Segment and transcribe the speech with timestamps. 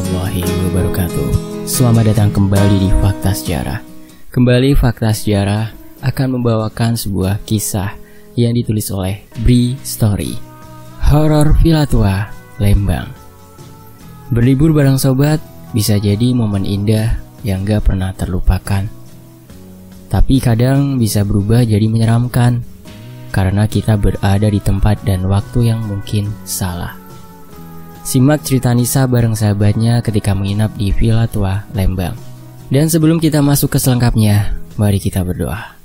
[0.00, 1.28] warahmatullahi wabarakatuh.
[1.68, 3.84] Selamat datang kembali di Fakta Sejarah.
[4.32, 8.00] Kembali Fakta Sejarah akan membawakan sebuah kisah
[8.32, 10.40] yang ditulis oleh Bri Story.
[11.04, 12.24] Horor Villa Tua,
[12.56, 13.12] Lembang.
[14.32, 15.36] Berlibur bareng sobat
[15.76, 18.88] bisa jadi momen indah yang gak pernah terlupakan.
[20.08, 22.64] Tapi kadang bisa berubah jadi menyeramkan
[23.36, 26.99] karena kita berada di tempat dan waktu yang mungkin salah.
[28.10, 32.18] Simak cerita Nisa bareng sahabatnya ketika menginap di Villa Tua, Lembang.
[32.66, 35.78] Dan sebelum kita masuk ke selengkapnya, mari kita berdoa.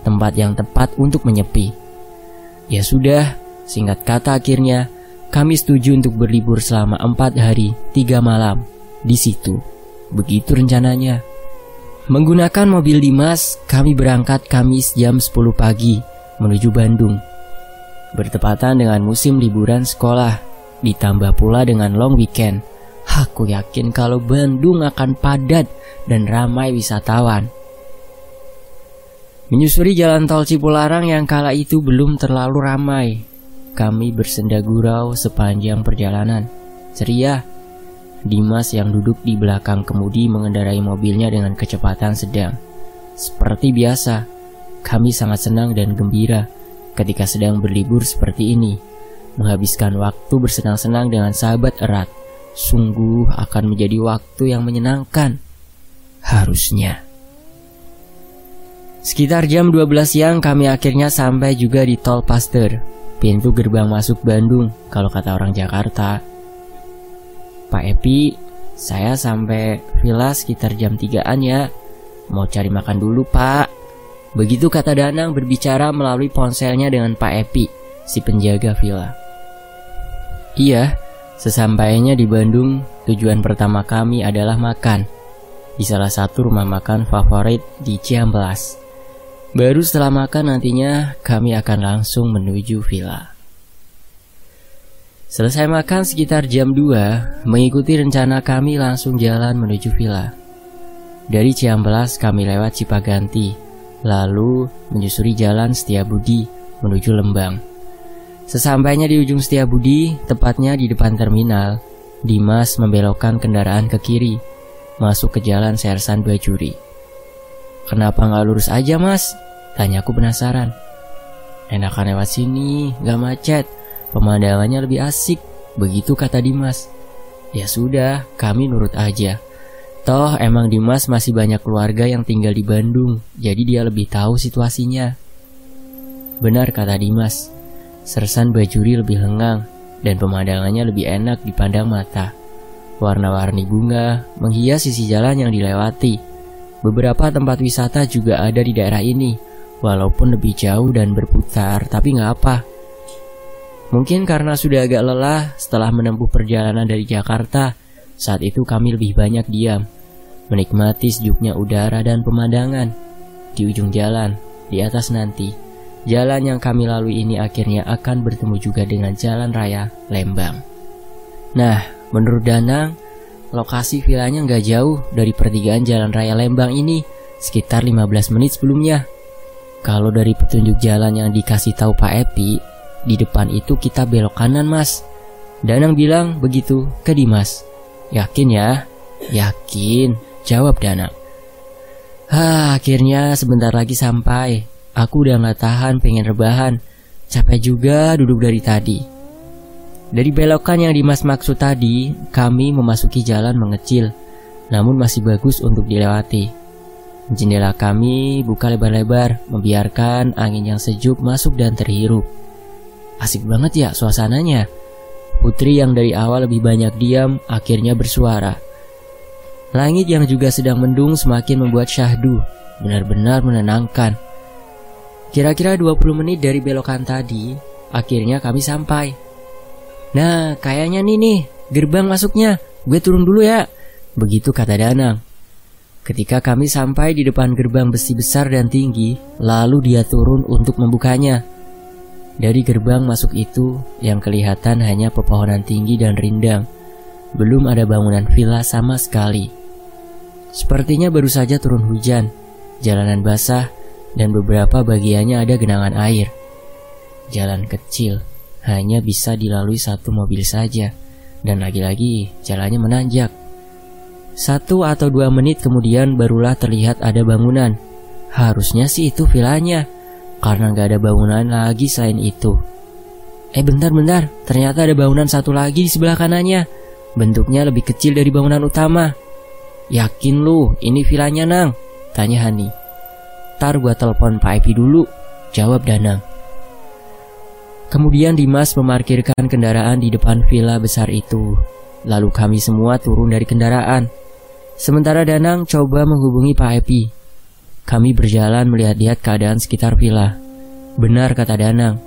[0.04, 1.72] tempat yang tepat untuk menyepi.
[2.72, 3.36] Ya sudah,
[3.68, 4.88] singkat kata akhirnya,
[5.34, 8.64] kami setuju untuk berlibur selama empat hari, tiga malam
[9.04, 9.60] di situ.
[10.14, 11.20] Begitu rencananya.
[12.08, 16.04] Menggunakan mobil Dimas, kami berangkat Kamis jam 10 pagi
[16.40, 17.16] menuju Bandung.
[18.14, 20.53] Bertepatan dengan musim liburan sekolah,
[20.84, 22.62] ditambah pula dengan long weekend.
[23.04, 25.68] Aku yakin kalau Bandung akan padat
[26.08, 27.48] dan ramai wisatawan.
[29.52, 33.08] Menyusuri jalan tol Cipularang yang kala itu belum terlalu ramai.
[33.74, 36.48] Kami bersenda gurau sepanjang perjalanan.
[36.94, 37.42] Ceria,
[38.24, 42.56] Dimas yang duduk di belakang kemudi mengendarai mobilnya dengan kecepatan sedang.
[43.20, 44.24] Seperti biasa,
[44.80, 46.48] kami sangat senang dan gembira
[46.96, 48.93] ketika sedang berlibur seperti ini.
[49.40, 52.10] Menghabiskan waktu bersenang-senang dengan sahabat erat
[52.54, 55.42] sungguh akan menjadi waktu yang menyenangkan.
[56.24, 57.04] Harusnya.
[59.04, 62.80] Sekitar jam 12 siang kami akhirnya sampai juga di Tol Paster,
[63.20, 66.24] pintu gerbang masuk Bandung kalau kata orang Jakarta.
[67.68, 68.32] Pak Epi,
[68.80, 71.68] saya sampai villa sekitar jam 3an ya.
[72.32, 73.68] Mau cari makan dulu pak.
[74.34, 77.70] Begitu kata Danang berbicara melalui ponselnya dengan Pak Epi,
[78.08, 79.23] si penjaga villa.
[80.54, 81.02] Iya,
[81.42, 85.10] sesampainya di Bandung, tujuan pertama kami adalah makan.
[85.74, 88.78] Di salah satu rumah makan favorit di Ciamplas.
[89.58, 93.34] Baru setelah makan nantinya kami akan langsung menuju villa.
[95.26, 100.38] Selesai makan sekitar jam 2, mengikuti rencana kami langsung jalan menuju villa.
[101.26, 103.58] Dari Ciamblas kami lewat Cipaganti,
[104.06, 106.46] lalu menyusuri jalan Setiabudi
[106.86, 107.73] menuju Lembang.
[108.44, 111.80] Sesampainya di ujung Setiabudi, tepatnya di depan terminal,
[112.24, 114.36] Dimas membelokkan kendaraan ke kiri.
[115.02, 116.78] masuk ke jalan Sersan Bajuri.
[117.90, 119.34] Kenapa nggak lurus aja mas?
[119.74, 120.70] Tanya aku penasaran.
[121.74, 123.66] Enakan lewat sini, nggak macet.
[124.14, 125.42] Pemandangannya lebih asik.
[125.74, 126.88] Begitu kata Dimas.
[127.52, 129.42] Ya sudah, kami nurut aja.
[130.04, 135.16] Toh emang Dimas masih banyak keluarga yang tinggal di Bandung, jadi dia lebih tahu situasinya.
[136.44, 137.53] Benar kata Dimas,
[138.04, 139.64] Sersan Bajuri lebih lengang
[140.04, 142.36] dan pemandangannya lebih enak dipandang mata.
[143.00, 146.20] Warna-warni bunga menghias sisi jalan yang dilewati.
[146.84, 149.40] Beberapa tempat wisata juga ada di daerah ini,
[149.80, 152.56] walaupun lebih jauh dan berputar, tapi nggak apa.
[153.96, 157.72] Mungkin karena sudah agak lelah setelah menempuh perjalanan dari Jakarta,
[158.20, 159.88] saat itu kami lebih banyak diam,
[160.52, 162.92] menikmati sejuknya udara dan pemandangan.
[163.54, 164.36] Di ujung jalan,
[164.68, 165.63] di atas nanti,
[166.04, 170.60] Jalan yang kami lalui ini akhirnya akan bertemu juga dengan jalan raya Lembang.
[171.56, 171.80] Nah,
[172.12, 173.00] menurut Danang,
[173.56, 177.00] lokasi vilanya nggak jauh dari pertigaan jalan raya Lembang ini,
[177.40, 179.08] sekitar 15 menit sebelumnya.
[179.84, 182.60] Kalau dari petunjuk jalan yang dikasih tahu Pak Epi,
[183.04, 185.04] di depan itu kita belok kanan mas.
[185.64, 187.64] Danang bilang begitu ke Dimas.
[188.12, 188.70] Yakin ya?
[189.32, 191.12] Yakin, jawab Danang.
[192.28, 194.73] Hah, akhirnya sebentar lagi sampai.
[194.94, 196.74] Aku udah gak tahan pengen rebahan.
[197.26, 199.00] Capek juga duduk dari tadi.
[200.14, 204.14] Dari belokan yang Dimas maksud tadi, kami memasuki jalan mengecil,
[204.70, 206.54] namun masih bagus untuk dilewati.
[207.34, 212.28] Jendela kami buka lebar-lebar, membiarkan angin yang sejuk masuk dan terhirup.
[213.18, 214.70] Asik banget ya suasananya.
[215.42, 218.54] Putri yang dari awal lebih banyak diam, akhirnya bersuara.
[219.74, 222.38] Langit yang juga sedang mendung semakin membuat syahdu,
[222.86, 224.14] benar-benar menenangkan.
[225.34, 227.58] Kira-kira 20 menit dari belokan tadi,
[227.90, 229.10] akhirnya kami sampai.
[230.14, 231.40] Nah, kayaknya nih nih,
[231.74, 232.62] gerbang masuknya.
[232.86, 233.66] Gue turun dulu ya.
[234.14, 235.26] Begitu kata Danang.
[236.06, 241.42] Ketika kami sampai di depan gerbang besi besar dan tinggi, lalu dia turun untuk membukanya.
[242.38, 246.70] Dari gerbang masuk itu, yang kelihatan hanya pepohonan tinggi dan rindang.
[247.34, 249.50] Belum ada bangunan villa sama sekali.
[250.54, 252.30] Sepertinya baru saja turun hujan.
[252.86, 253.74] Jalanan basah
[254.14, 256.30] dan beberapa bagiannya ada genangan air.
[257.34, 258.22] Jalan kecil
[258.64, 260.94] hanya bisa dilalui satu mobil saja,
[261.44, 263.32] dan lagi-lagi jalannya menanjak.
[264.34, 267.78] Satu atau dua menit kemudian barulah terlihat ada bangunan.
[268.34, 269.86] Harusnya sih itu vilanya,
[270.42, 272.58] karena nggak ada bangunan lagi selain itu.
[273.54, 276.66] Eh bentar-bentar, ternyata ada bangunan satu lagi di sebelah kanannya.
[277.14, 279.14] Bentuknya lebih kecil dari bangunan utama.
[279.94, 281.70] Yakin lu, ini vilanya nang?
[282.18, 282.83] Tanya Hani.
[283.64, 285.08] Ntar gua telepon Pak Epi dulu,
[285.56, 286.20] jawab Danang.
[287.88, 291.56] Kemudian Dimas memarkirkan kendaraan di depan villa besar itu.
[292.04, 294.12] Lalu kami semua turun dari kendaraan.
[294.76, 297.08] Sementara Danang coba menghubungi Pak Epi.
[297.88, 300.36] Kami berjalan melihat-lihat keadaan sekitar villa.
[301.00, 302.04] Benar kata Danang,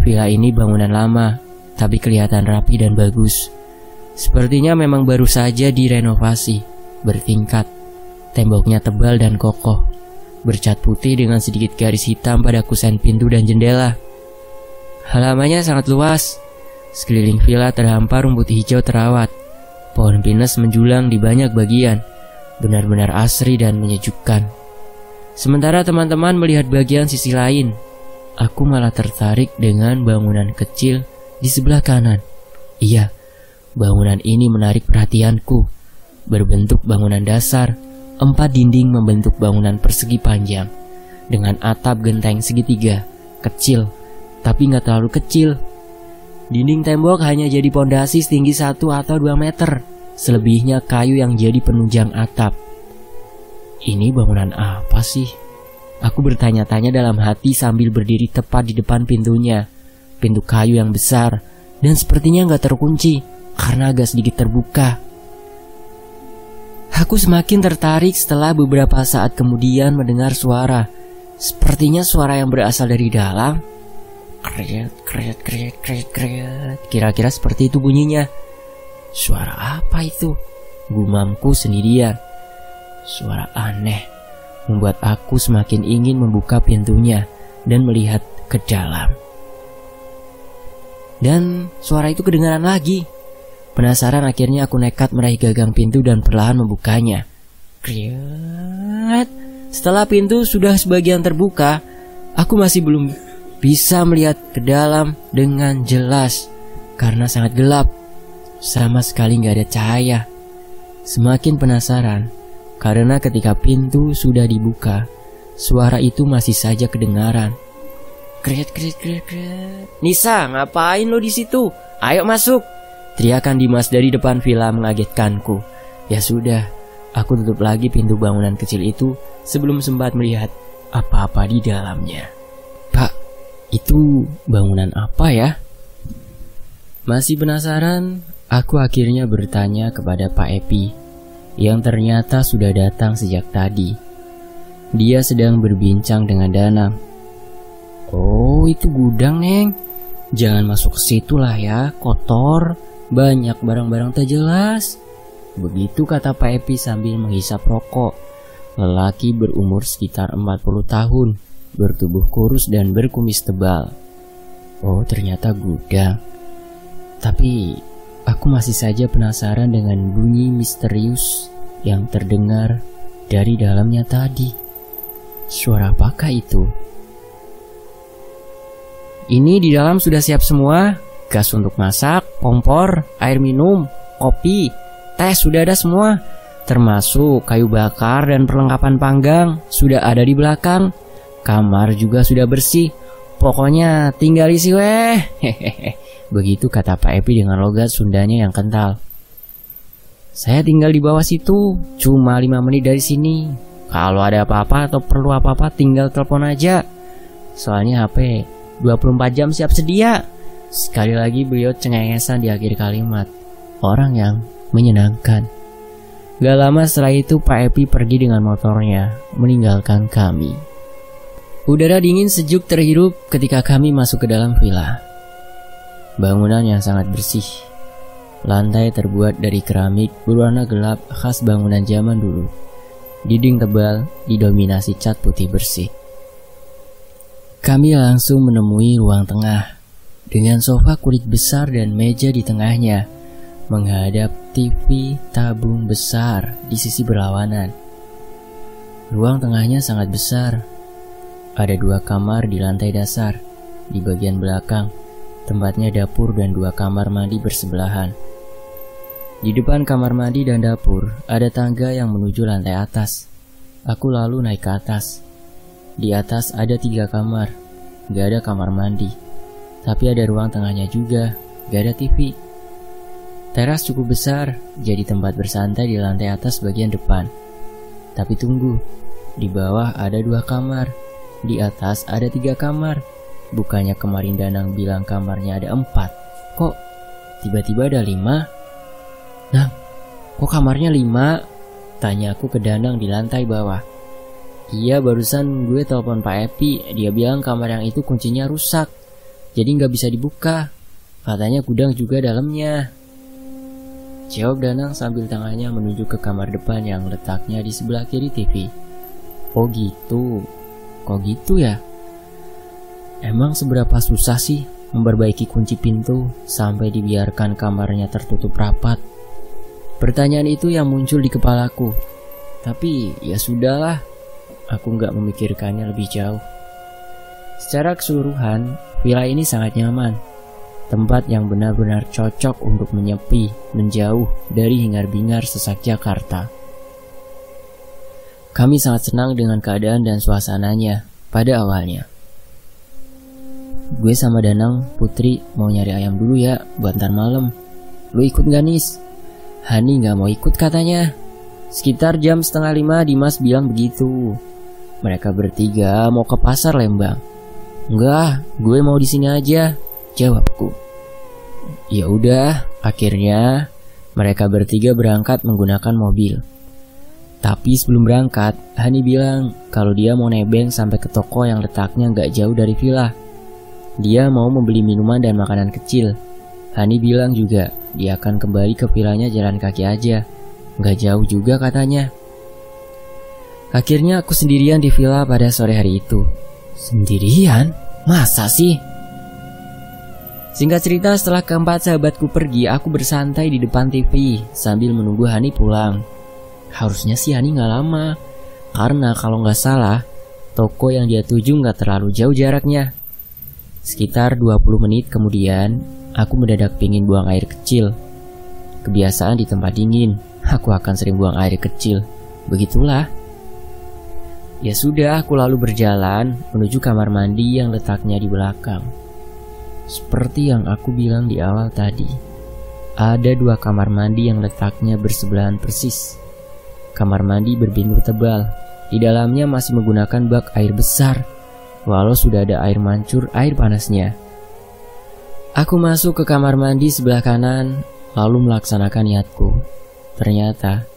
[0.00, 1.36] villa ini bangunan lama,
[1.76, 3.52] tapi kelihatan rapi dan bagus.
[4.16, 6.64] Sepertinya memang baru saja direnovasi,
[7.04, 7.68] bertingkat.
[8.32, 9.95] Temboknya tebal dan kokoh
[10.46, 13.98] bercat putih dengan sedikit garis hitam pada kusen pintu dan jendela.
[15.10, 16.38] Halamannya sangat luas.
[16.94, 19.28] Sekeliling villa terhampar rumput hijau terawat.
[19.98, 22.00] Pohon pinus menjulang di banyak bagian.
[22.62, 24.46] Benar-benar asri dan menyejukkan.
[25.36, 27.76] Sementara teman-teman melihat bagian sisi lain,
[28.40, 31.04] aku malah tertarik dengan bangunan kecil
[31.44, 32.24] di sebelah kanan.
[32.80, 33.12] Iya,
[33.76, 35.68] bangunan ini menarik perhatianku.
[36.24, 37.76] Berbentuk bangunan dasar
[38.16, 40.72] Empat dinding membentuk bangunan persegi panjang
[41.28, 43.04] dengan atap genteng segitiga,
[43.44, 43.92] kecil,
[44.40, 45.60] tapi nggak terlalu kecil.
[46.48, 49.84] Dinding tembok hanya jadi pondasi setinggi satu atau dua meter,
[50.16, 52.56] selebihnya kayu yang jadi penunjang atap.
[53.84, 55.28] Ini bangunan apa sih?
[56.00, 59.68] Aku bertanya-tanya dalam hati sambil berdiri tepat di depan pintunya.
[60.16, 61.44] Pintu kayu yang besar
[61.84, 63.20] dan sepertinya nggak terkunci
[63.52, 65.05] karena agak sedikit terbuka.
[66.94, 70.86] Aku semakin tertarik setelah beberapa saat kemudian mendengar suara.
[71.36, 73.60] Sepertinya suara yang berasal dari dalam.
[74.46, 76.78] Kreyet, kreyet, kreyet, kreyet, kreyet.
[76.86, 78.30] Kira-kira seperti itu bunyinya.
[79.10, 80.38] Suara apa itu?
[80.86, 82.14] Gumamku sendirian.
[83.06, 84.16] Suara aneh
[84.66, 87.26] membuat aku semakin ingin membuka pintunya
[87.66, 89.14] dan melihat ke dalam.
[91.22, 93.08] Dan suara itu kedengaran lagi.
[93.76, 97.28] Penasaran akhirnya aku nekat meraih gagang pintu dan perlahan membukanya.
[97.84, 99.28] Kriat.
[99.68, 101.84] Setelah pintu sudah sebagian terbuka,
[102.32, 103.12] aku masih belum
[103.60, 106.48] bisa melihat ke dalam dengan jelas
[106.96, 107.92] karena sangat gelap.
[108.64, 110.20] Sama sekali nggak ada cahaya.
[111.04, 112.32] Semakin penasaran,
[112.80, 115.04] karena ketika pintu sudah dibuka,
[115.60, 117.52] suara itu masih saja kedengaran.
[118.40, 119.86] Kret kret kret kret.
[120.00, 121.68] Nisa, ngapain lo di situ?
[122.00, 122.75] Ayo masuk.
[123.16, 125.64] Teriakan Dimas dari depan villa mengagetkanku.
[126.12, 126.68] Ya sudah,
[127.16, 130.52] aku tutup lagi pintu bangunan kecil itu sebelum sempat melihat
[130.92, 132.28] apa-apa di dalamnya.
[132.92, 133.12] Pak,
[133.72, 135.50] itu bangunan apa ya?
[137.08, 138.20] Masih penasaran,
[138.52, 140.92] aku akhirnya bertanya kepada Pak Epi
[141.56, 143.96] yang ternyata sudah datang sejak tadi.
[144.92, 146.94] Dia sedang berbincang dengan Danang.
[148.12, 149.74] Oh, itu gudang, Neng.
[150.36, 152.76] Jangan masuk ke situ lah ya, kotor,
[153.12, 154.98] banyak barang-barang tak jelas.
[155.56, 158.12] Begitu kata Pak Epi sambil menghisap rokok.
[158.76, 161.28] Lelaki berumur sekitar 40 tahun,
[161.80, 163.88] bertubuh kurus dan berkumis tebal.
[164.84, 166.20] Oh, ternyata gudang.
[167.16, 167.80] Tapi
[168.28, 171.48] aku masih saja penasaran dengan bunyi misterius
[171.80, 172.84] yang terdengar
[173.32, 174.52] dari dalamnya tadi.
[175.48, 176.68] Suara apakah itu?
[179.26, 181.05] Ini di dalam sudah siap semua.
[181.26, 183.90] Gas untuk masak, kompor, air minum,
[184.22, 184.70] kopi,
[185.18, 186.22] teh sudah ada semua.
[186.66, 190.90] Termasuk kayu bakar dan perlengkapan panggang sudah ada di belakang.
[191.46, 192.90] Kamar juga sudah bersih.
[193.38, 195.18] Pokoknya tinggal isi weh.
[195.42, 195.94] Hehehe.
[196.26, 198.98] Begitu kata Pak Epi dengan logat Sundanya yang kental.
[200.34, 203.46] Saya tinggal di bawah situ, cuma 5 menit dari sini.
[203.86, 206.82] Kalau ada apa-apa atau perlu apa-apa tinggal telepon aja.
[207.54, 208.44] Soalnya HP
[208.82, 210.26] 24 jam siap sedia.
[210.68, 213.30] Sekali lagi beliau cengengesan di akhir kalimat.
[213.80, 214.42] Orang yang
[214.74, 215.46] menyenangkan.
[216.36, 220.52] Gak lama setelah itu Pak Epi pergi dengan motornya, meninggalkan kami.
[221.64, 225.00] Udara dingin sejuk terhirup ketika kami masuk ke dalam villa.
[226.20, 227.44] Bangunan yang sangat bersih.
[228.46, 232.46] Lantai terbuat dari keramik berwarna gelap khas bangunan zaman dulu.
[233.26, 235.90] Dinding tebal didominasi cat putih bersih.
[237.64, 239.75] Kami langsung menemui ruang tengah
[240.26, 243.06] dengan sofa kulit besar dan meja di tengahnya
[243.66, 247.70] menghadap TV tabung besar di sisi berlawanan.
[249.10, 250.62] Ruang tengahnya sangat besar.
[251.56, 253.38] Ada dua kamar di lantai dasar.
[253.86, 254.90] Di bagian belakang
[255.46, 258.10] Tempatnya dapur dan dua kamar mandi bersebelahan.
[259.46, 263.30] Di depan kamar mandi dan dapur ada tangga yang menuju lantai atas.
[263.86, 265.22] Aku lalu naik ke atas.
[265.94, 267.54] Di atas ada tiga kamar,
[268.10, 269.25] gak ada kamar mandi.
[269.86, 271.38] Tapi ada ruang tengahnya juga,
[271.70, 272.34] gak ada TV.
[273.54, 277.30] Teras cukup besar, jadi tempat bersantai di lantai atas bagian depan.
[278.18, 278.82] Tapi tunggu,
[279.38, 280.90] di bawah ada dua kamar,
[281.46, 282.98] di atas ada tiga kamar.
[283.54, 286.10] Bukannya kemarin Danang bilang kamarnya ada empat.
[286.58, 286.74] Kok
[287.46, 288.42] tiba-tiba ada lima?
[289.54, 289.70] Nah,
[290.34, 291.38] kok kamarnya lima?
[292.02, 293.80] Tanya aku ke Danang di lantai bawah.
[294.74, 298.90] Iya barusan gue telepon Pak Epi Dia bilang kamar yang itu kuncinya rusak
[299.56, 300.68] Jadi nggak bisa dibuka
[301.24, 302.92] Katanya gudang juga dalamnya
[304.28, 308.68] Jawab Danang sambil tangannya menuju ke kamar depan yang letaknya di sebelah kiri TV
[309.56, 310.44] Oh gitu
[311.06, 311.78] Kok gitu ya?
[313.22, 318.98] Emang seberapa susah sih memperbaiki kunci pintu sampai dibiarkan kamarnya tertutup rapat?
[319.96, 321.96] Pertanyaan itu yang muncul di kepalaku.
[322.60, 324.02] Tapi ya sudahlah,
[324.68, 326.42] aku nggak memikirkannya lebih jauh.
[327.56, 330.12] Secara keseluruhan, villa ini sangat nyaman.
[330.86, 336.46] Tempat yang benar-benar cocok untuk menyepi, menjauh dari hingar-bingar sesak Jakarta.
[338.54, 342.08] Kami sangat senang dengan keadaan dan suasananya pada awalnya.
[344.00, 347.52] Gue sama Danang, Putri mau nyari ayam dulu ya buat ntar malam.
[348.16, 348.98] Lu ikut gak Nis?
[349.66, 351.12] Hani gak mau ikut katanya.
[351.68, 354.34] Sekitar jam setengah lima Dimas bilang begitu.
[355.02, 357.35] Mereka bertiga mau ke pasar Lembang.
[357.86, 359.78] Enggak, gue mau di sini aja,
[360.18, 360.74] jawabku.
[361.86, 363.70] Ya udah, akhirnya
[364.18, 366.42] mereka bertiga berangkat menggunakan mobil.
[367.38, 372.34] Tapi sebelum berangkat, Hani bilang kalau dia mau nebeng sampai ke toko yang letaknya gak
[372.34, 373.14] jauh dari villa.
[374.02, 376.18] Dia mau membeli minuman dan makanan kecil.
[376.74, 380.26] Hani bilang juga dia akan kembali ke vilanya jalan kaki aja.
[380.82, 382.10] Gak jauh juga katanya.
[383.70, 386.26] Akhirnya aku sendirian di villa pada sore hari itu.
[386.76, 387.72] Sendirian?
[388.04, 388.76] Masa sih?
[390.52, 396.04] Singkat cerita setelah keempat sahabatku pergi, aku bersantai di depan TV sambil menunggu Hani pulang.
[396.72, 398.16] Harusnya sih Hani gak lama,
[398.76, 400.04] karena kalau gak salah,
[400.52, 402.92] toko yang dia tuju gak terlalu jauh jaraknya.
[403.80, 405.80] Sekitar 20 menit kemudian,
[406.12, 407.96] aku mendadak pingin buang air kecil.
[408.84, 410.16] Kebiasaan di tempat dingin.
[410.46, 412.06] aku akan sering buang air kecil.
[412.46, 413.25] Begitulah.
[414.64, 418.80] Ya sudah, aku lalu berjalan menuju kamar mandi yang letaknya di belakang.
[419.84, 422.08] Seperti yang aku bilang di awal tadi,
[422.96, 426.16] ada dua kamar mandi yang letaknya bersebelahan persis.
[426.96, 428.48] Kamar mandi berpintu tebal,
[428.88, 431.28] di dalamnya masih menggunakan bak air besar,
[431.84, 434.16] walau sudah ada air mancur air panasnya.
[435.52, 437.84] Aku masuk ke kamar mandi sebelah kanan,
[438.16, 439.60] lalu melaksanakan niatku.
[440.16, 440.88] Ternyata,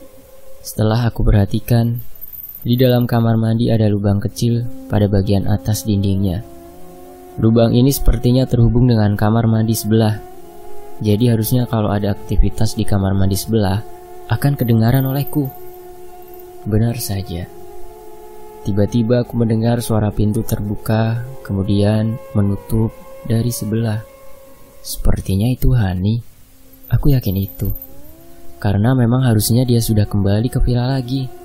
[0.64, 2.00] setelah aku perhatikan,
[2.60, 6.44] di dalam kamar mandi ada lubang kecil pada bagian atas dindingnya.
[7.40, 10.20] Lubang ini sepertinya terhubung dengan kamar mandi sebelah.
[11.00, 13.80] Jadi harusnya kalau ada aktivitas di kamar mandi sebelah
[14.28, 15.48] akan kedengaran olehku.
[16.68, 17.48] Benar saja.
[18.68, 22.92] Tiba-tiba aku mendengar suara pintu terbuka, kemudian menutup
[23.24, 24.04] dari sebelah.
[24.84, 26.20] Sepertinya itu Hani.
[26.92, 27.72] Aku yakin itu.
[28.60, 31.39] Karena memang harusnya dia sudah kembali ke villa lagi.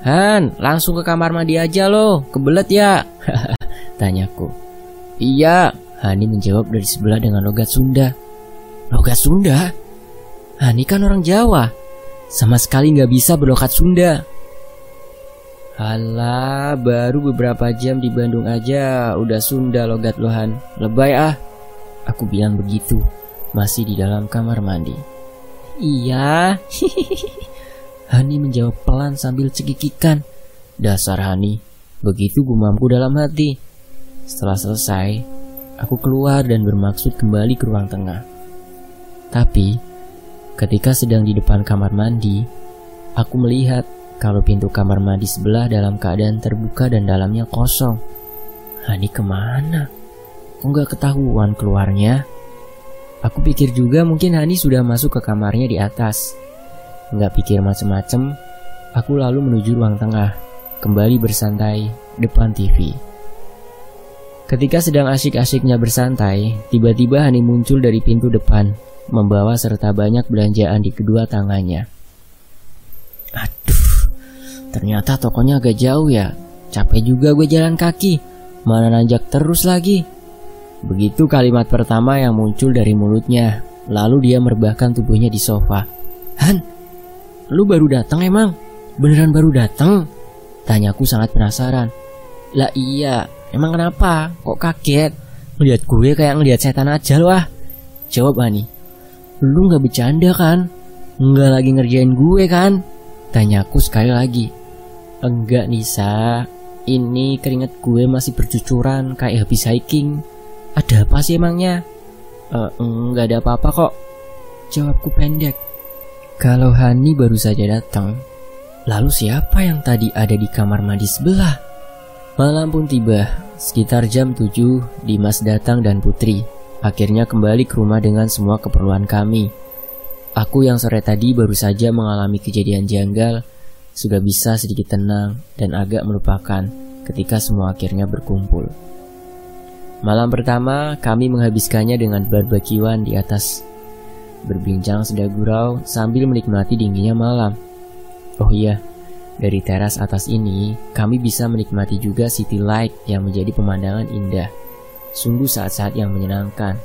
[0.00, 3.04] Han, langsung ke kamar mandi aja loh, kebelet ya?
[4.00, 4.48] Tanyaku.
[5.20, 8.08] Iya, Hani menjawab dari sebelah dengan logat Sunda.
[8.88, 9.68] Logat Sunda?
[10.56, 11.68] Hani kan orang Jawa.
[12.32, 14.24] Sama sekali nggak bisa berlogat Sunda.
[15.76, 20.56] Alah, baru beberapa jam di Bandung aja udah Sunda logat lohan.
[20.80, 21.36] Lebay ah.
[22.08, 23.04] Aku bilang begitu,
[23.52, 24.96] masih di dalam kamar mandi.
[25.76, 26.56] Iya.
[28.10, 30.26] Hani menjawab pelan sambil cekikikan.
[30.74, 31.62] Dasar Hani,
[32.02, 33.54] begitu gumamku dalam hati.
[34.26, 35.22] Setelah selesai,
[35.78, 38.26] aku keluar dan bermaksud kembali ke ruang tengah.
[39.30, 39.78] Tapi,
[40.58, 42.42] ketika sedang di depan kamar mandi,
[43.14, 43.86] aku melihat
[44.18, 47.94] kalau pintu kamar mandi sebelah dalam keadaan terbuka dan dalamnya kosong.
[48.90, 49.86] Hani ke mana?
[50.58, 52.26] Kok nggak ketahuan keluarnya?
[53.22, 56.34] Aku pikir juga mungkin Hani sudah masuk ke kamarnya di atas.
[57.10, 58.38] Nggak pikir macem-macem,
[58.94, 60.30] aku lalu menuju ruang tengah,
[60.78, 61.90] kembali bersantai
[62.22, 62.94] depan TV.
[64.46, 68.74] Ketika sedang asyik-asyiknya bersantai, tiba-tiba Hani muncul dari pintu depan,
[69.10, 71.86] membawa serta banyak belanjaan di kedua tangannya.
[73.30, 74.10] Aduh,
[74.74, 76.34] ternyata tokonya agak jauh ya.
[76.70, 78.22] Capek juga gue jalan kaki,
[78.66, 80.02] mana nanjak terus lagi.
[80.82, 85.86] Begitu kalimat pertama yang muncul dari mulutnya, lalu dia merebahkan tubuhnya di sofa.
[86.42, 86.79] Han,
[87.50, 88.54] lu baru datang emang?
[88.96, 90.06] Beneran baru datang?
[90.64, 91.90] Tanyaku sangat penasaran.
[92.54, 94.30] Lah iya, emang kenapa?
[94.42, 95.12] Kok kaget?
[95.58, 97.44] Melihat gue kayak ngelihat setan aja loh ah.
[98.10, 98.64] Jawab Ani.
[99.42, 100.70] Lu gak bercanda kan?
[101.20, 102.72] Nggak lagi ngerjain gue kan?
[103.30, 104.46] Tanyaku sekali lagi.
[105.20, 106.48] Enggak Nisa,
[106.88, 110.24] ini keringet gue masih bercucuran kayak habis hiking.
[110.72, 111.84] Ada apa sih emangnya?
[112.50, 113.92] Uh, enggak ada apa-apa kok.
[114.72, 115.69] Jawabku pendek.
[116.40, 118.16] Kalau Hani baru saja datang,
[118.88, 121.60] lalu siapa yang tadi ada di kamar mandi sebelah?
[122.40, 123.28] Malam pun tiba,
[123.60, 124.48] sekitar jam 7,
[125.04, 126.40] Dimas datang dan Putri.
[126.80, 129.52] Akhirnya kembali ke rumah dengan semua keperluan kami.
[130.32, 133.44] Aku yang sore tadi baru saja mengalami kejadian janggal,
[133.92, 136.64] sudah bisa sedikit tenang dan agak melupakan
[137.04, 138.64] ketika semua akhirnya berkumpul.
[140.00, 143.60] Malam pertama kami menghabiskannya dengan barbekyuan di atas
[144.44, 147.52] Berbincang sedang gurau sambil menikmati dinginnya malam.
[148.40, 148.80] Oh iya,
[149.36, 154.48] dari teras atas ini kami bisa menikmati juga city light yang menjadi pemandangan indah.
[155.12, 156.80] Sungguh saat-saat yang menyenangkan.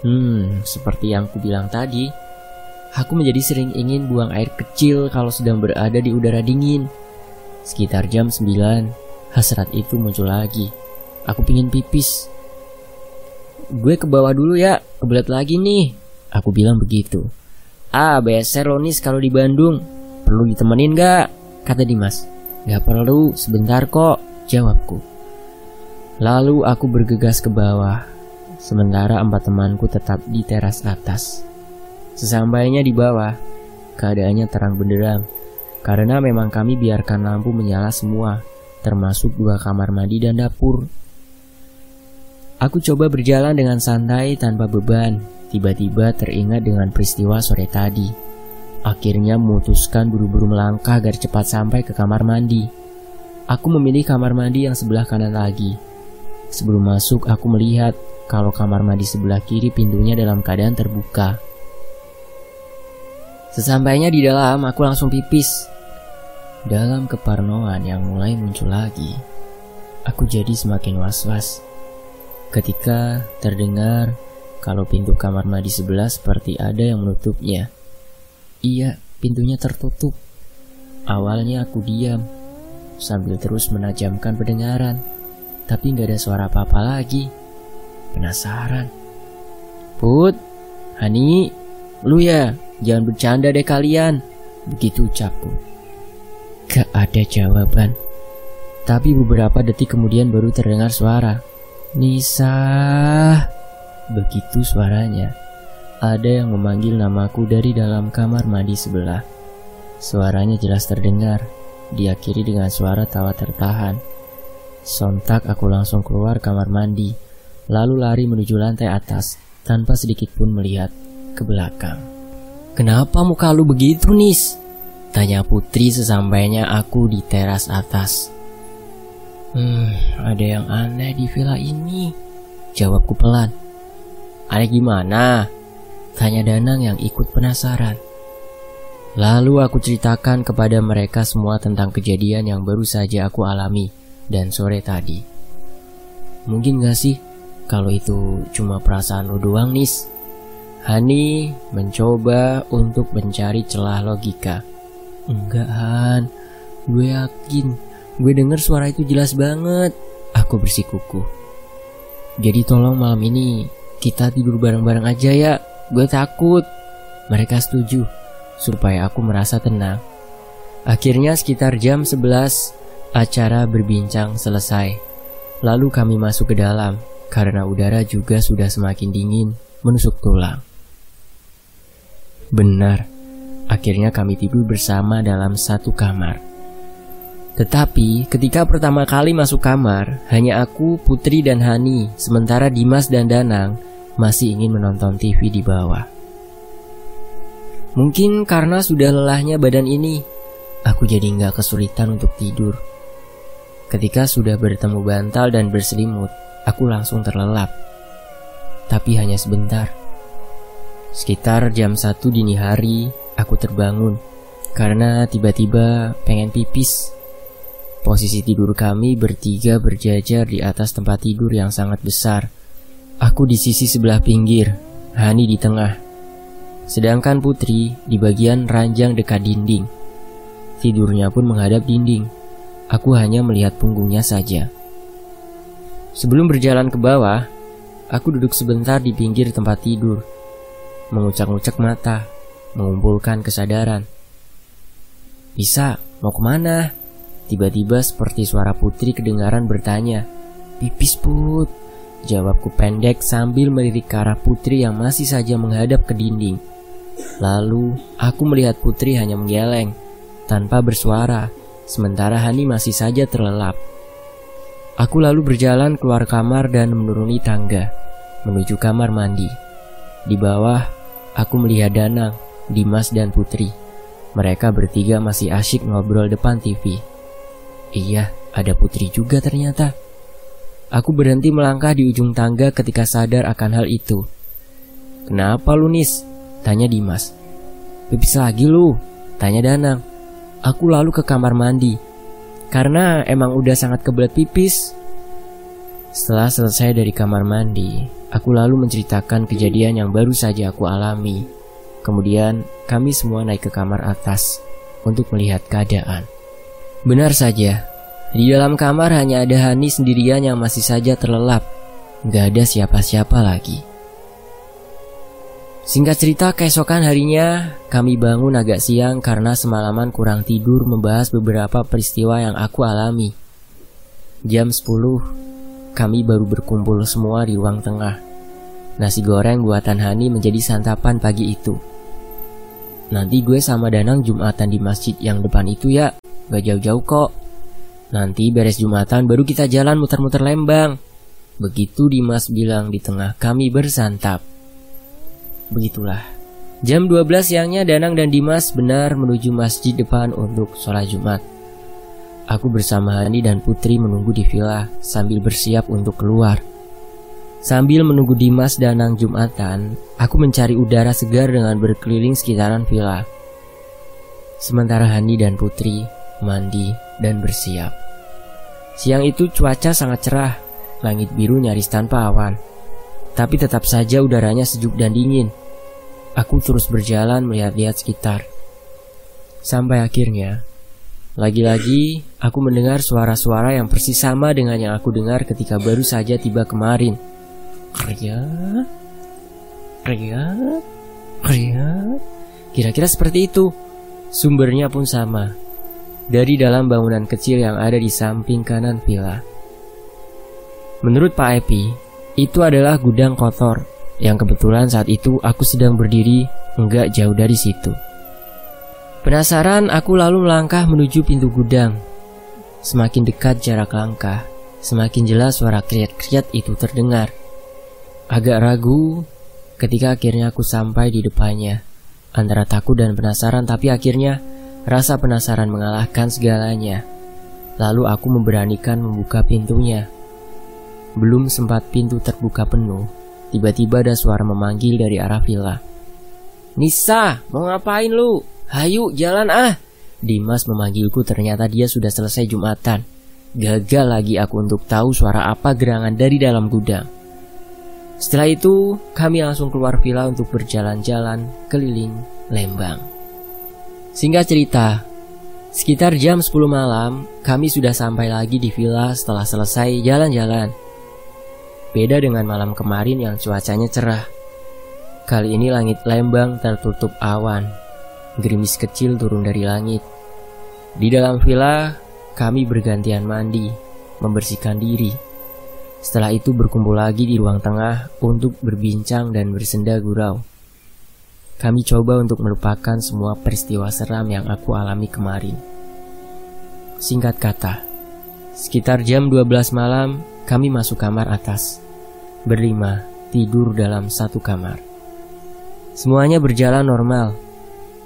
[0.00, 2.08] Hmm, seperti yang ku bilang tadi
[2.98, 6.90] Aku menjadi sering ingin buang air kecil kalau sedang berada di udara dingin.
[7.62, 8.50] Sekitar jam 9,
[9.30, 10.74] hasrat itu muncul lagi.
[11.22, 12.26] Aku pingin pipis.
[13.70, 15.94] Gue ke bawah dulu ya, kebelet lagi nih.
[16.30, 17.26] Aku bilang begitu.
[17.90, 19.82] Ah, beser lo nis kalau di Bandung.
[20.22, 21.26] Perlu ditemenin gak?
[21.66, 22.26] Kata Dimas.
[22.64, 25.02] Gak perlu, sebentar kok, jawabku.
[26.20, 28.04] Lalu aku bergegas ke bawah,
[28.60, 31.40] sementara empat temanku tetap di teras atas.
[32.14, 33.32] Sesampainya di bawah,
[33.96, 35.24] keadaannya terang benderang,
[35.80, 38.44] karena memang kami biarkan lampu menyala semua,
[38.84, 40.84] termasuk dua kamar mandi dan dapur
[42.60, 45.16] Aku coba berjalan dengan santai tanpa beban.
[45.50, 48.06] Tiba-tiba teringat dengan peristiwa sore tadi.
[48.86, 52.70] Akhirnya memutuskan buru-buru melangkah agar cepat sampai ke kamar mandi.
[53.50, 55.74] Aku memilih kamar mandi yang sebelah kanan lagi.
[56.54, 57.98] Sebelum masuk, aku melihat
[58.30, 61.42] kalau kamar mandi sebelah kiri pintunya dalam keadaan terbuka.
[63.50, 65.66] Sesampainya di dalam, aku langsung pipis.
[66.62, 69.18] Dalam keparnoan yang mulai muncul lagi,
[70.06, 71.58] aku jadi semakin was-was
[72.50, 74.14] ketika terdengar
[74.60, 77.72] kalau pintu kamar mandi sebelah seperti ada yang menutupnya.
[78.60, 80.12] Iya, pintunya tertutup.
[81.08, 82.28] Awalnya aku diam,
[83.00, 85.00] sambil terus menajamkan pendengaran.
[85.64, 87.26] Tapi nggak ada suara apa-apa lagi.
[88.12, 88.90] Penasaran.
[89.96, 90.50] Put,
[91.00, 91.48] Hani,
[92.04, 92.52] lu ya,
[92.84, 94.20] jangan bercanda deh kalian.
[94.68, 95.48] Begitu ucapku.
[96.68, 97.96] Gak ada jawaban.
[98.84, 101.40] Tapi beberapa detik kemudian baru terdengar suara.
[101.96, 102.52] Nisa.
[104.10, 105.30] Begitu suaranya.
[106.00, 109.22] Ada yang memanggil namaku dari dalam kamar mandi sebelah.
[110.00, 111.44] Suaranya jelas terdengar,
[111.92, 114.00] diakhiri dengan suara tawa tertahan.
[114.80, 117.12] Sontak aku langsung keluar kamar mandi,
[117.68, 120.88] lalu lari menuju lantai atas tanpa sedikit pun melihat
[121.36, 122.00] ke belakang.
[122.72, 124.56] Kenapa muka lu begitu, Nis?
[125.12, 128.32] Tanya Putri sesampainya aku di teras atas.
[129.52, 132.08] Hmm, ada yang aneh di villa ini.
[132.72, 133.59] Jawabku pelan.
[134.50, 135.46] Aneh gimana?
[136.18, 137.94] Tanya Danang yang ikut penasaran.
[139.14, 143.90] Lalu aku ceritakan kepada mereka semua tentang kejadian yang baru saja aku alami
[144.26, 145.22] dan sore tadi.
[146.50, 147.14] Mungkin gak sih
[147.70, 150.10] kalau itu cuma perasaan lo doang nis?
[150.82, 154.66] Hani mencoba untuk mencari celah logika.
[155.30, 156.22] Enggak Han,
[156.90, 157.66] gue yakin,
[158.18, 159.94] gue denger suara itu jelas banget.
[160.34, 161.22] Aku bersikuku.
[162.42, 165.52] Jadi tolong malam ini kita tidur bareng-bareng aja ya.
[165.92, 166.64] Gue takut.
[167.30, 168.08] Mereka setuju
[168.58, 170.02] supaya aku merasa tenang.
[170.82, 174.94] Akhirnya sekitar jam 11 Acara berbincang selesai.
[175.66, 176.94] Lalu kami masuk ke dalam
[177.26, 179.50] karena udara juga sudah semakin dingin
[179.82, 180.62] menusuk tulang.
[182.54, 183.10] Benar,
[183.66, 186.49] akhirnya kami tidur bersama dalam satu kamar.
[187.58, 193.76] Tetapi ketika pertama kali masuk kamar, hanya aku, Putri, dan Hani, sementara Dimas dan Danang
[194.14, 196.06] masih ingin menonton TV di bawah.
[197.98, 200.22] Mungkin karena sudah lelahnya badan ini,
[200.86, 202.78] aku jadi nggak kesulitan untuk tidur.
[203.90, 206.30] Ketika sudah bertemu bantal dan berselimut,
[206.62, 207.74] aku langsung terlelap.
[208.86, 209.90] Tapi hanya sebentar.
[211.10, 214.14] Sekitar jam satu dini hari, aku terbangun
[214.70, 217.19] karena tiba-tiba pengen pipis.
[218.00, 222.48] Posisi tidur kami bertiga berjajar di atas tempat tidur yang sangat besar.
[223.20, 224.72] Aku di sisi sebelah pinggir,
[225.12, 226.00] Hani di tengah.
[226.88, 229.84] Sedangkan Putri di bagian ranjang dekat dinding.
[230.80, 232.24] Tidurnya pun menghadap dinding.
[232.88, 234.72] Aku hanya melihat punggungnya saja.
[236.16, 237.46] Sebelum berjalan ke bawah,
[238.08, 240.24] aku duduk sebentar di pinggir tempat tidur,
[241.14, 242.26] mengucak-ngucak mata,
[242.74, 244.08] mengumpulkan kesadaran.
[245.54, 246.99] Bisa, mau ke mana?
[247.50, 250.22] Tiba-tiba seperti suara putri kedengaran bertanya,
[250.78, 251.66] Pipis put.
[252.20, 256.62] Jawabku pendek sambil melirik ke arah putri yang masih saja menghadap ke dinding.
[257.42, 259.96] Lalu, aku melihat putri hanya menggeleng,
[260.46, 261.50] tanpa bersuara,
[261.90, 263.74] sementara Hani masih saja terlelap.
[265.00, 267.90] Aku lalu berjalan keluar kamar dan menuruni tangga,
[268.46, 269.48] menuju kamar mandi.
[270.28, 270.86] Di bawah,
[271.32, 272.36] aku melihat Danang,
[272.68, 273.72] Dimas, dan Putri.
[274.36, 277.09] Mereka bertiga masih asyik ngobrol depan TV.
[277.90, 279.94] Iya, ada Putri juga ternyata.
[280.90, 284.26] Aku berhenti melangkah di ujung tangga ketika sadar akan hal itu.
[285.26, 286.26] Kenapa lu Nis?
[286.66, 287.30] Tanya Dimas.
[288.10, 288.98] Pipis lagi lu?
[289.38, 290.02] Tanya Danang.
[290.60, 291.94] Aku lalu ke kamar mandi
[292.70, 294.94] karena emang udah sangat kebelet pipis.
[296.10, 298.02] Setelah selesai dari kamar mandi,
[298.34, 301.46] aku lalu menceritakan kejadian yang baru saja aku alami.
[302.02, 304.58] Kemudian kami semua naik ke kamar atas
[305.06, 306.26] untuk melihat keadaan.
[307.00, 307.88] Benar saja,
[308.36, 311.64] di dalam kamar hanya ada Hani sendirian yang masih saja terlelap.
[312.28, 313.80] Gak ada siapa-siapa lagi.
[315.88, 322.36] Singkat cerita, keesokan harinya kami bangun agak siang karena semalaman kurang tidur membahas beberapa peristiwa
[322.36, 323.32] yang aku alami.
[324.44, 328.20] Jam 10, kami baru berkumpul semua di ruang tengah.
[329.00, 331.80] Nasi goreng buatan Hani menjadi santapan pagi itu.
[333.10, 336.14] Nanti gue sama Danang Jumatan di masjid yang depan itu ya,
[336.46, 337.30] gak jauh-jauh kok.
[338.14, 340.98] Nanti beres Jumatan baru kita jalan muter-muter Lembang.
[341.58, 344.42] Begitu Dimas bilang di tengah kami bersantap.
[345.70, 346.22] Begitulah.
[346.80, 351.44] Jam 12 siangnya Danang dan Dimas benar menuju masjid depan untuk sholat Jumat.
[352.48, 356.58] Aku bersama Hani dan Putri menunggu di villa sambil bersiap untuk keluar.
[357.60, 363.28] Sambil menunggu Dimas Danang Jumatan, aku mencari udara segar dengan berkeliling sekitaran villa.
[364.56, 366.88] Sementara Hani dan Putri mandi
[367.20, 367.92] dan bersiap.
[368.96, 370.54] Siang itu cuaca sangat cerah,
[371.04, 372.56] langit biru nyaris tanpa awan.
[373.36, 375.48] Tapi tetap saja udaranya sejuk dan dingin.
[376.36, 378.44] Aku terus berjalan melihat-lihat sekitar.
[379.60, 380.64] Sampai akhirnya,
[381.36, 386.64] lagi-lagi aku mendengar suara-suara yang persis sama dengan yang aku dengar ketika baru saja tiba
[386.64, 387.16] kemarin.
[387.90, 388.38] Kerja,
[390.06, 390.40] kerja,
[391.42, 391.84] kerja.
[392.70, 393.74] Kira-kira seperti itu.
[394.30, 395.50] Sumbernya pun sama.
[396.30, 399.42] Dari dalam bangunan kecil yang ada di samping kanan villa.
[401.02, 401.90] Menurut Pak Epi,
[402.38, 403.82] itu adalah gudang kotor
[404.20, 406.44] yang kebetulan saat itu aku sedang berdiri
[406.76, 407.90] enggak jauh dari situ.
[409.24, 411.96] Penasaran, aku lalu melangkah menuju pintu gudang.
[412.80, 414.44] Semakin dekat jarak langkah,
[414.80, 417.32] semakin jelas suara kriat-kriat itu terdengar.
[418.30, 419.26] Agak ragu
[419.74, 421.82] ketika akhirnya aku sampai di depannya.
[422.30, 424.38] Antara takut dan penasaran, tapi akhirnya
[424.86, 427.02] rasa penasaran mengalahkan segalanya.
[427.74, 430.06] Lalu aku memberanikan membuka pintunya.
[431.18, 433.10] Belum sempat pintu terbuka penuh,
[433.50, 435.82] tiba-tiba ada suara memanggil dari arah villa.
[436.78, 438.46] Nisa, mau ngapain lu?
[438.70, 439.74] Hayu, jalan ah.
[440.22, 443.02] Dimas memanggilku ternyata dia sudah selesai Jumatan.
[443.58, 447.19] Gagal lagi aku untuk tahu suara apa gerangan dari dalam gudang.
[448.20, 452.12] Setelah itu, kami langsung keluar villa untuk berjalan-jalan keliling
[452.52, 453.00] Lembang.
[454.12, 455.00] Singkat cerita,
[455.72, 460.68] sekitar jam 10 malam, kami sudah sampai lagi di villa setelah selesai jalan-jalan.
[461.96, 464.24] Beda dengan malam kemarin yang cuacanya cerah.
[465.24, 467.80] Kali ini langit Lembang tertutup awan
[468.38, 470.02] gerimis kecil turun dari langit.
[470.94, 471.94] Di dalam villa,
[472.34, 473.70] kami bergantian mandi,
[474.18, 475.29] membersihkan diri.
[476.00, 480.40] Setelah itu berkumpul lagi di ruang tengah untuk berbincang dan bersenda gurau.
[481.60, 485.56] Kami coba untuk melupakan semua peristiwa seram yang aku alami kemarin.
[486.96, 487.84] Singkat kata,
[488.56, 491.84] sekitar jam 12 malam kami masuk kamar atas.
[492.48, 494.80] Berlima tidur dalam satu kamar.
[495.92, 497.36] Semuanya berjalan normal,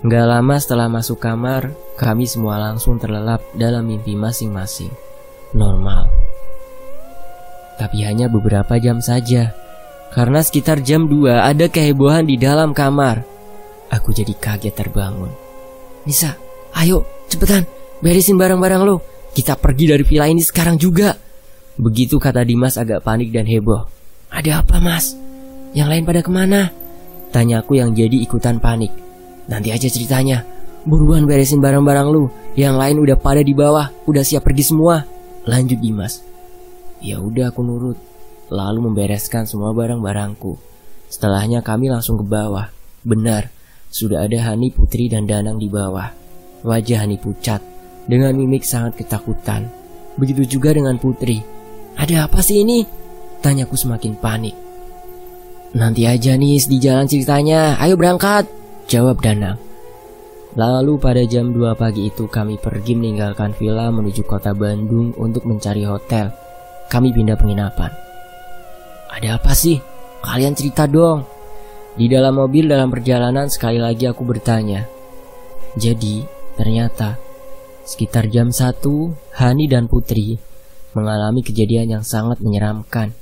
[0.04, 4.92] Gak lama setelah masuk kamar, kami semua langsung terlelap dalam mimpi masing-masing.
[5.56, 6.13] Normal.
[7.74, 9.50] Tapi hanya beberapa jam saja.
[10.14, 13.26] Karena sekitar jam 2 ada kehebohan di dalam kamar.
[13.90, 15.30] Aku jadi kaget terbangun.
[16.06, 16.38] Nisa,
[16.78, 17.66] ayo cepetan
[17.98, 19.02] beresin barang-barang lo.
[19.34, 21.18] Kita pergi dari villa ini sekarang juga.
[21.74, 23.82] Begitu kata Dimas agak panik dan heboh.
[24.30, 25.18] Ada apa mas?
[25.74, 26.70] Yang lain pada ke mana?
[27.34, 28.94] Tanyaku yang jadi ikutan panik.
[29.50, 30.46] Nanti aja ceritanya.
[30.86, 32.30] Buruan beresin barang-barang lu.
[32.54, 35.02] Yang lain udah pada di bawah, udah siap pergi semua.
[35.50, 36.22] Lanjut Dimas.
[37.04, 38.00] Ya udah aku nurut.
[38.48, 40.56] Lalu membereskan semua barang-barangku.
[41.12, 42.72] Setelahnya kami langsung ke bawah.
[43.04, 43.52] Benar,
[43.92, 46.08] sudah ada Hani Putri dan Danang di bawah.
[46.64, 47.60] Wajah Hani pucat
[48.08, 49.68] dengan mimik sangat ketakutan.
[50.16, 51.44] Begitu juga dengan Putri.
[52.00, 52.88] Ada apa sih ini?
[53.44, 54.56] Tanyaku semakin panik.
[55.76, 57.76] Nanti aja nih di jalan ceritanya.
[57.76, 58.48] Ayo berangkat.
[58.88, 59.60] Jawab Danang.
[60.56, 65.82] Lalu pada jam 2 pagi itu kami pergi meninggalkan villa menuju kota Bandung untuk mencari
[65.82, 66.43] hotel.
[66.88, 67.92] Kami pindah penginapan.
[69.10, 69.78] Ada apa sih?
[70.24, 71.24] Kalian cerita dong.
[71.94, 74.82] Di dalam mobil dalam perjalanan sekali lagi aku bertanya.
[75.78, 76.26] Jadi,
[76.58, 77.18] ternyata
[77.84, 78.82] sekitar jam 1,
[79.38, 80.38] Hani dan Putri
[80.94, 83.14] mengalami kejadian yang sangat menyeramkan.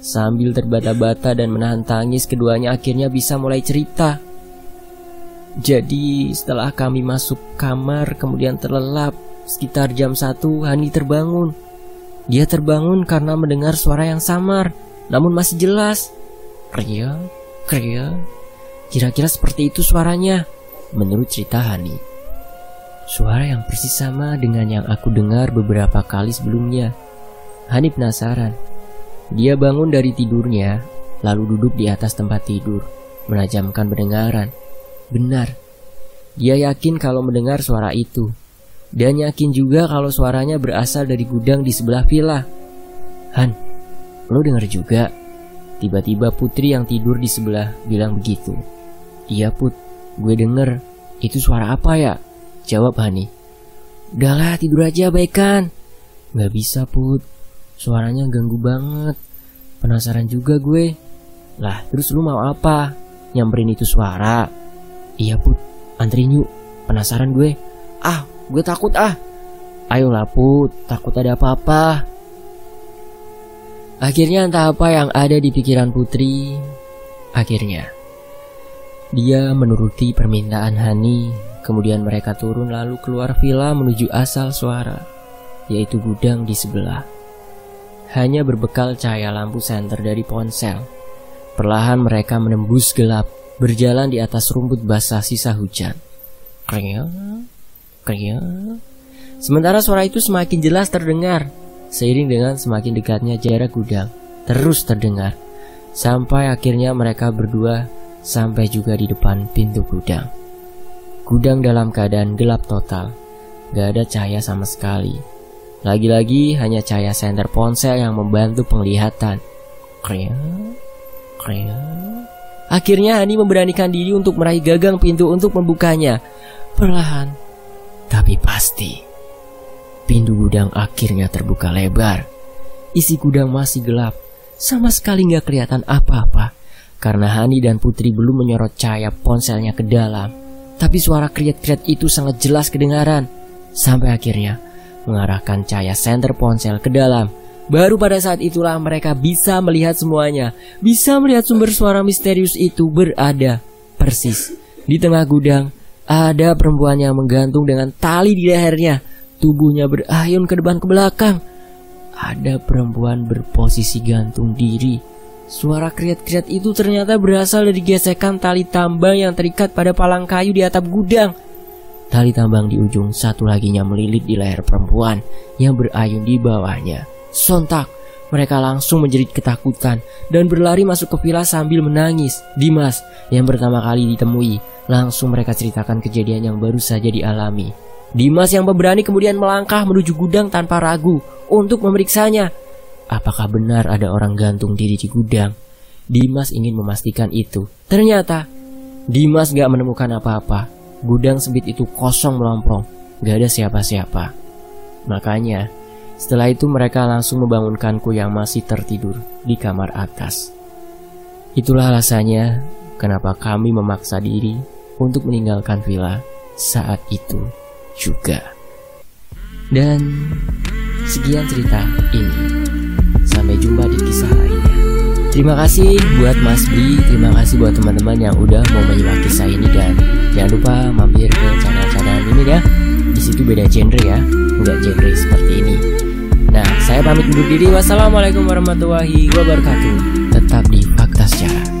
[0.00, 4.16] Sambil terbata-bata dan menahan tangis, keduanya akhirnya bisa mulai cerita.
[5.60, 9.18] Jadi setelah kami masuk kamar kemudian terlelap
[9.50, 11.50] Sekitar jam 1 Hani terbangun
[12.30, 14.70] Dia terbangun karena mendengar suara yang samar
[15.10, 16.14] Namun masih jelas.
[16.70, 17.18] Kria,
[17.66, 18.14] kria.
[18.94, 20.46] Kira-kira seperti itu suaranya
[20.94, 21.98] Menurut cerita Hani.
[23.10, 26.94] Suara yang persis sama dengan yang aku dengar beberapa kali sebelumnya.
[27.66, 28.54] Hani penasaran.
[29.34, 30.82] Dia bangun dari tidurnya
[31.26, 32.86] Lalu duduk di atas tempat tidur
[33.26, 34.54] Menajamkan pendengaran.
[35.10, 35.58] Benar.
[36.38, 38.30] Dia yakin kalau mendengar suara itu.
[38.90, 42.42] Dan yakin juga kalau suaranya berasal dari gudang di sebelah villa.
[43.38, 43.50] Han,
[44.26, 45.06] lo denger juga?
[45.78, 48.52] Tiba-tiba Putri yang tidur di sebelah bilang begitu.
[49.30, 49.72] Iya Put,
[50.18, 50.82] gue denger.
[51.22, 52.14] Itu suara apa ya?
[52.66, 53.30] Jawab Hani.
[54.12, 55.70] Udahlah tidur aja baikan.
[56.34, 57.22] Gak bisa Put,
[57.78, 59.16] suaranya ganggu banget.
[59.80, 60.92] Penasaran juga gue.
[61.60, 62.92] Lah terus lu mau apa?
[63.36, 64.48] Nyamperin itu suara?
[65.20, 65.56] Iya put,
[66.00, 66.48] anterin yuk.
[66.88, 67.54] Penasaran gue.
[68.50, 69.14] Gue takut ah.
[69.90, 72.06] Ayolah put, takut ada apa-apa.
[74.02, 76.58] Akhirnya entah apa yang ada di pikiran Putri.
[77.30, 77.86] Akhirnya,
[79.14, 81.30] dia menuruti permintaan Hani.
[81.60, 84.98] Kemudian mereka turun lalu keluar villa menuju asal suara,
[85.68, 87.04] yaitu gudang di sebelah.
[88.16, 90.82] Hanya berbekal cahaya lampu senter dari ponsel.
[91.54, 93.28] Perlahan mereka menembus gelap
[93.60, 95.94] berjalan di atas rumput basah sisa hujan.
[96.64, 97.06] Kriak,
[98.10, 98.42] kriak.
[99.38, 101.48] Sementara suara itu semakin jelas terdengar,
[101.88, 104.10] seiring dengan semakin dekatnya jarak gudang,
[104.44, 105.38] terus terdengar.
[105.94, 107.88] Sampai akhirnya mereka berdua
[108.20, 110.28] sampai juga di depan pintu gudang.
[111.24, 113.14] Gudang dalam keadaan gelap total,
[113.72, 115.14] gak ada cahaya sama sekali.
[115.80, 119.40] Lagi-lagi hanya cahaya senter ponsel yang membantu penglihatan.
[120.04, 120.36] Kriak,
[121.40, 122.28] kriak.
[122.70, 126.20] Akhirnya Hani memberanikan diri untuk meraih gagang pintu untuk membukanya.
[126.76, 127.34] Perlahan,
[128.10, 128.98] tapi pasti.
[130.04, 132.26] Pintu gudang akhirnya terbuka lebar.
[132.90, 134.18] Isi gudang masih gelap,
[134.58, 136.50] sama sekali nggak kelihatan apa-apa.
[136.98, 140.34] Karena Hani dan Putri belum menyorot cahaya ponselnya ke dalam.
[140.76, 143.24] Tapi suara kriat-kriat itu sangat jelas kedengaran.
[143.72, 144.60] Sampai akhirnya
[145.08, 147.32] mengarahkan cahaya senter ponsel ke dalam.
[147.70, 150.52] Baru pada saat itulah mereka bisa melihat semuanya.
[150.82, 153.62] Bisa melihat sumber suara misterius itu berada
[153.94, 154.52] persis
[154.84, 155.70] di tengah gudang.
[156.10, 158.98] Ada perempuan yang menggantung dengan tali di lehernya
[159.40, 161.40] Tubuhnya berayun ke depan ke belakang.
[162.12, 165.00] Ada perempuan berposisi gantung diri.
[165.48, 170.60] Suara kriat-kriat itu ternyata berasal dari gesekan tali tambang yang terikat pada palang kayu di
[170.60, 171.32] atap gudang.
[172.12, 175.24] Tali tambang di ujung satu laginya melilit di leher perempuan
[175.56, 177.08] yang berayun di bawahnya.
[177.32, 177.88] Sontak,
[178.28, 182.44] mereka langsung menjerit ketakutan dan berlari masuk ke villa sambil menangis.
[182.60, 183.00] Dimas
[183.32, 187.70] yang pertama kali ditemui, langsung mereka ceritakan kejadian yang baru saja dialami.
[188.10, 192.50] Dimas yang pemberani kemudian melangkah menuju gudang tanpa ragu untuk memeriksanya.
[193.06, 195.54] Apakah benar ada orang gantung diri di gudang?
[196.10, 197.70] Dimas ingin memastikan itu.
[197.86, 198.50] Ternyata
[199.06, 200.66] Dimas gak menemukan apa-apa.
[201.06, 202.82] Gudang sempit itu kosong melompong,
[203.22, 204.34] gak ada siapa-siapa.
[205.06, 205.70] Makanya,
[206.18, 210.50] setelah itu mereka langsung membangunkanku yang masih tertidur di kamar atas.
[211.54, 212.62] Itulah alasannya
[213.00, 216.20] kenapa kami memaksa diri untuk meninggalkan villa
[216.60, 217.48] saat itu
[217.96, 218.52] juga.
[219.72, 220.28] Dan
[221.08, 222.68] sekian cerita ini.
[223.24, 224.76] Sampai jumpa di kisah lainnya.
[225.30, 229.70] Terima kasih buat Mas Bli, terima kasih buat teman-teman yang udah mau menyimak kisah ini
[229.70, 229.94] dan
[230.34, 232.58] jangan lupa mampir ke channel-channel ini ya.
[233.14, 234.18] Di situ beda genre ya,
[234.58, 235.76] nggak genre seperti ini.
[236.50, 237.70] Nah, saya pamit undur diri.
[237.70, 239.94] Wassalamualaikum warahmatullahi wabarakatuh.
[240.34, 241.79] Tetap di Fakta Sejarah.